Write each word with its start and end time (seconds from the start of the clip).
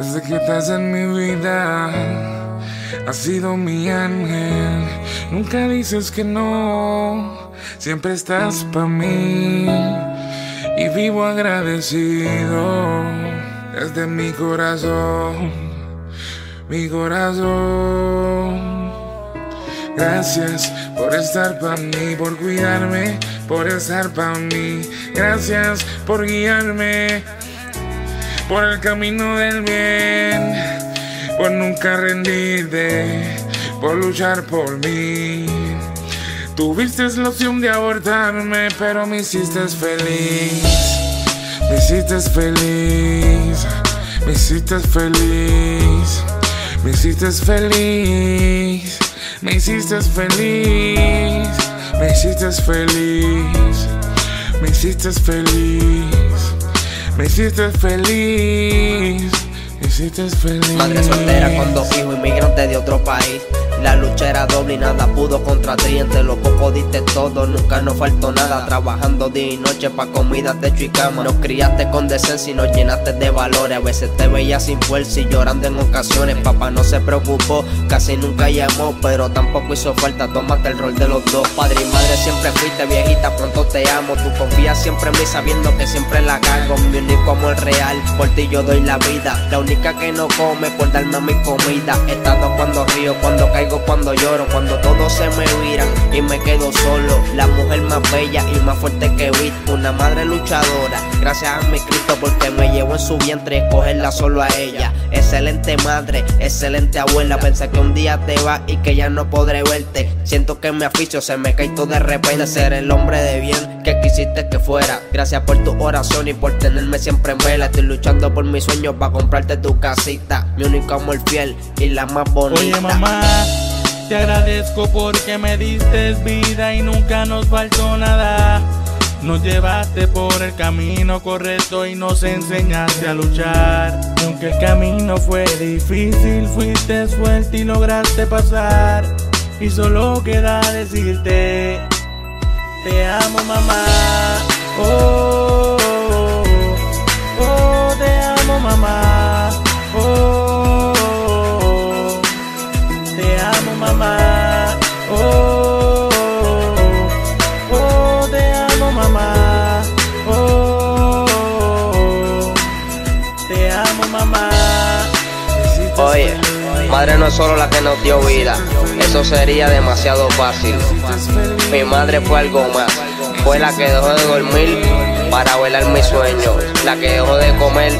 Desde 0.00 0.22
que 0.22 0.36
estás 0.36 0.70
en 0.70 0.92
mi 0.92 1.04
vida, 1.14 1.90
has 3.06 3.16
sido 3.16 3.54
mi 3.54 3.90
ángel. 3.90 4.82
Nunca 5.30 5.68
dices 5.68 6.10
que 6.10 6.24
no, 6.24 7.52
siempre 7.76 8.14
estás 8.14 8.64
para 8.72 8.86
mí. 8.86 9.66
Y 10.78 10.88
vivo 10.96 11.22
agradecido 11.26 13.04
desde 13.74 14.06
mi 14.06 14.30
corazón, 14.30 15.52
mi 16.70 16.88
corazón. 16.88 18.58
Gracias 19.98 20.72
por 20.96 21.14
estar 21.14 21.58
para 21.58 21.76
mí, 21.76 22.16
por 22.16 22.38
cuidarme, 22.38 23.18
por 23.46 23.68
estar 23.68 24.08
para 24.14 24.38
mí. 24.38 24.80
Gracias 25.14 25.84
por 26.06 26.24
guiarme 26.24 27.22
por 28.50 28.64
el 28.64 28.80
camino 28.80 29.36
del 29.36 29.62
bien, 29.62 30.54
por 31.38 31.52
nunca 31.52 31.96
rendirte, 31.98 33.36
por 33.80 33.94
luchar 33.94 34.42
por 34.42 34.76
mí. 34.78 35.46
Tuviste 36.56 37.04
la 37.10 37.28
opción 37.28 37.60
de 37.60 37.70
abortarme, 37.70 38.66
pero 38.76 39.06
me 39.06 39.18
hiciste 39.18 39.60
feliz. 39.68 40.64
Me 41.70 41.76
hiciste 41.76 42.20
feliz, 42.20 43.66
me 44.26 44.32
hiciste 44.32 44.80
feliz, 44.80 46.24
me 46.82 46.90
hiciste 46.90 47.30
feliz, 47.30 48.98
me 49.42 49.54
hiciste 49.54 50.02
feliz, 50.02 51.48
me 52.00 52.08
hiciste 52.10 52.50
feliz, 52.52 52.68
me 52.70 52.70
hiciste 52.70 52.72
feliz. 52.72 53.86
Me 54.60 54.68
hiciste 54.68 55.10
feliz, 55.12 56.54
me 57.16 57.26
hiciste 57.26 57.70
feliz. 57.70 59.32
Madre 60.76 61.02
soltera 61.02 61.56
con 61.56 61.74
dos 61.74 61.88
hijos 61.98 62.16
inmigrantes 62.16 62.68
de 62.70 62.76
otro 62.76 63.02
país. 63.04 63.42
La 63.82 63.96
lucha 63.96 64.28
era 64.28 64.46
doble 64.46 64.74
y 64.74 64.78
nada 64.78 65.06
pudo 65.06 65.42
contra 65.42 65.76
ti. 65.76 65.98
Entre 65.98 66.22
los 66.22 66.36
pocos 66.38 66.74
diste 66.74 67.00
todo, 67.00 67.46
nunca 67.46 67.80
nos 67.80 67.96
faltó 67.96 68.30
nada. 68.32 68.66
Trabajando 68.66 69.28
día 69.28 69.54
y 69.54 69.56
noche 69.56 69.88
pa' 69.90 70.06
comida, 70.06 70.54
techo 70.54 70.84
y 70.84 70.88
cama. 70.90 71.24
Nos 71.24 71.34
criaste 71.34 71.88
con 71.90 72.06
decencia 72.06 72.52
y 72.52 72.54
nos 72.54 72.70
llenaste 72.76 73.14
de 73.14 73.30
valores. 73.30 73.78
A 73.78 73.80
veces 73.80 74.14
te 74.16 74.28
veía 74.28 74.60
sin 74.60 74.80
fuerza 74.82 75.20
y 75.20 75.28
llorando 75.28 75.66
en 75.66 75.78
ocasiones. 75.78 76.36
Papá 76.36 76.70
no 76.70 76.84
se 76.84 77.00
preocupó, 77.00 77.64
casi 77.88 78.16
nunca 78.16 78.50
llamó, 78.50 78.94
pero 79.00 79.30
tampoco 79.30 79.72
hizo 79.72 79.94
falta. 79.94 80.28
Tómate 80.28 80.68
el 80.68 80.78
rol 80.78 80.94
de 80.94 81.08
los 81.08 81.24
dos. 81.32 81.48
Padre 81.50 81.76
y 81.80 81.92
madre 81.92 82.16
siempre 82.16 82.52
fuiste 82.52 82.84
viejita, 82.86 83.34
pronto 83.36 83.64
te 83.64 83.88
amo. 83.90 84.14
Tú 84.14 84.30
confías 84.38 84.80
siempre 84.82 85.10
en 85.10 85.18
mí 85.18 85.26
sabiendo 85.26 85.76
que 85.78 85.86
siempre 85.86 86.20
la 86.20 86.38
cago. 86.40 86.76
Mi 86.90 86.98
único 86.98 87.30
amor 87.30 87.58
real, 87.64 87.96
por 88.18 88.28
ti 88.34 88.46
yo 88.50 88.62
doy 88.62 88.80
la 88.80 88.98
vida. 88.98 89.48
La 89.50 89.58
única 89.58 89.98
que 89.98 90.12
no 90.12 90.28
come 90.36 90.70
por 90.72 90.92
darme 90.92 91.20
mi 91.20 91.42
comida. 91.42 91.96
He 92.08 92.12
estado 92.12 92.54
cuando 92.56 92.84
río, 92.86 93.14
cuando 93.20 93.50
caigo 93.52 93.69
cuando 93.78 94.14
lloro, 94.14 94.46
cuando 94.50 94.76
todos 94.78 95.12
se 95.12 95.28
me 95.30 95.44
viran 95.62 95.88
y 96.12 96.22
me 96.22 96.38
quedo 96.40 96.72
solo. 96.72 97.22
La 97.34 97.46
mujer 97.46 97.80
más 97.82 98.00
bella 98.10 98.44
y 98.54 98.58
más 98.60 98.78
fuerte 98.78 99.14
que 99.16 99.26
he 99.26 99.30
visto, 99.30 99.74
una 99.74 99.92
madre 99.92 100.24
luchadora. 100.24 101.00
Gracias 101.20 101.50
a 101.52 101.68
mi 101.68 101.78
Cristo 101.78 102.16
porque 102.20 102.50
me 102.50 102.72
llevo 102.72 102.94
en 102.94 102.98
su 102.98 103.16
vientre 103.18 103.58
escogerla 103.58 104.10
solo 104.10 104.42
a 104.42 104.48
ella. 104.58 104.92
Excelente 105.12 105.76
madre, 105.84 106.24
excelente 106.38 106.98
abuela. 106.98 107.38
Pensé 107.38 107.68
que 107.68 107.78
un 107.78 107.94
día 107.94 108.18
te 108.26 108.40
va 108.42 108.62
y 108.66 108.76
que 108.78 108.94
ya 108.96 109.08
no 109.08 109.28
podré 109.30 109.62
verte. 109.62 110.10
Siento 110.24 110.60
que 110.60 110.72
mi 110.72 110.84
aficio 110.84 111.20
se 111.20 111.36
me 111.36 111.54
cae 111.54 111.68
todo 111.68 111.86
de 111.86 111.98
repente. 111.98 112.46
Ser 112.46 112.72
el 112.72 112.90
hombre 112.90 113.20
de 113.22 113.40
bien 113.40 113.82
que 113.84 114.00
quisiste 114.00 114.48
que 114.48 114.58
fuera. 114.58 115.00
Gracias 115.12 115.42
por 115.42 115.62
tu 115.62 115.80
oración 115.82 116.28
y 116.28 116.34
por 116.34 116.58
tenerme 116.58 116.98
siempre 116.98 117.32
en 117.32 117.38
vela. 117.38 117.66
Estoy 117.66 117.82
luchando 117.82 118.32
por 118.32 118.44
mis 118.44 118.64
sueños 118.64 118.94
para 118.98 119.12
comprarte 119.12 119.56
tu 119.56 119.78
casita. 119.78 120.46
Mi 120.56 120.64
único 120.64 120.94
amor 120.94 121.18
fiel 121.28 121.56
y 121.78 121.88
la 121.90 122.06
más 122.06 122.32
bonita. 122.32 122.60
Oye, 122.60 122.80
mamá. 122.80 123.59
Te 124.10 124.16
agradezco 124.16 124.88
porque 124.88 125.38
me 125.38 125.56
diste 125.56 126.14
vida 126.24 126.74
y 126.74 126.82
nunca 126.82 127.24
nos 127.26 127.46
faltó 127.46 127.96
nada. 127.96 128.60
Nos 129.22 129.40
llevaste 129.40 130.08
por 130.08 130.42
el 130.42 130.52
camino 130.56 131.22
correcto 131.22 131.86
y 131.86 131.94
nos 131.94 132.24
enseñaste 132.24 133.06
a 133.06 133.14
luchar. 133.14 134.00
Y 134.20 134.24
aunque 134.24 134.50
el 134.50 134.58
camino 134.58 135.16
fue 135.16 135.44
difícil, 135.60 136.44
fuiste 136.48 137.06
fuerte 137.06 137.58
y 137.58 137.62
lograste 137.62 138.26
pasar. 138.26 139.04
Y 139.60 139.70
solo 139.70 140.20
queda 140.24 140.60
decirte, 140.72 141.78
te 142.82 143.06
amo 143.06 143.38
mamá. 143.44 143.84
Oh, 144.80 145.76
Oye, 165.96 166.34
madre 166.88 167.18
no 167.18 167.26
es 167.26 167.34
solo 167.34 167.56
la 167.56 167.68
que 167.68 167.80
nos 167.80 168.02
dio 168.02 168.20
vida, 168.20 168.56
eso 168.98 169.22
sería 169.24 169.68
demasiado 169.68 170.28
fácil. 170.30 170.74
Mi 171.70 171.84
madre 171.84 172.20
fue 172.20 172.40
algo 172.40 172.66
más, 172.74 172.92
fue 173.44 173.58
la 173.58 173.76
que 173.76 173.90
dejó 173.90 174.08
de 174.08 174.24
dormir 174.26 174.82
para 175.30 175.56
velar 175.56 175.84
mis 175.86 176.06
sueños, 176.06 176.56
la 176.84 176.96
que 176.96 177.10
dejó 177.10 177.36
de 177.36 177.54
comer 177.58 177.92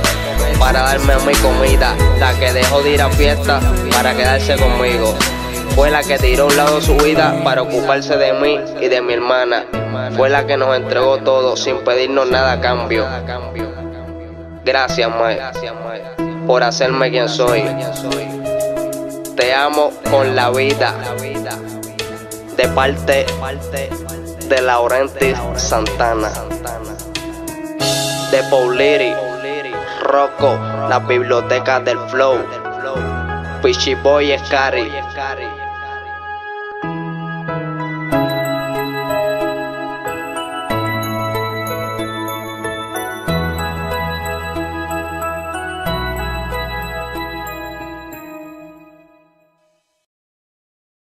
para 0.59 0.83
darme 0.83 1.15
mi 1.27 1.35
comida, 1.35 1.95
la 2.19 2.33
que 2.39 2.53
dejó 2.53 2.83
de 2.83 2.91
ir 2.91 3.03
a 3.03 3.11
fiesta 3.11 3.61
para 3.93 4.15
quedarse 4.15 4.57
conmigo. 4.57 5.15
Fue 5.75 5.91
la 5.91 6.03
que 6.03 6.19
tiró 6.19 6.45
a 6.45 6.47
un 6.49 6.57
lado 6.57 6.81
su 6.81 6.97
vida 6.97 7.35
para 7.45 7.63
ocuparse 7.63 8.17
de 8.17 8.33
mí 8.35 8.61
y 8.81 8.89
de 8.89 9.01
mi 9.01 9.15
hermana. 9.15 9.65
Fue 10.17 10.29
la 10.29 10.47
que 10.47 10.57
nos 10.57 10.77
entregó 10.77 11.19
todo 11.19 11.57
sin 11.57 11.79
pedirnos 11.85 12.31
nada 12.31 12.53
a 12.53 12.61
cambio. 12.61 13.07
Gracias, 14.65 15.09
Mae, 15.09 15.41
por 16.51 16.65
hacerme 16.65 17.13
quien 17.13 17.29
soy. 17.29 17.63
Te 19.37 19.55
amo 19.55 19.93
con 20.11 20.35
la 20.35 20.51
vida. 20.51 20.93
De 22.57 22.67
parte 22.75 23.25
de 24.49 24.61
Laurenti 24.61 25.33
Santana. 25.55 26.33
De 28.33 28.43
Pauliri. 28.51 29.15
Rocco. 30.03 30.59
La 30.89 30.99
biblioteca 30.99 31.79
del 31.79 32.01
flow. 32.09 32.39
Pichiboy 33.63 34.37
Scary. 34.45 34.91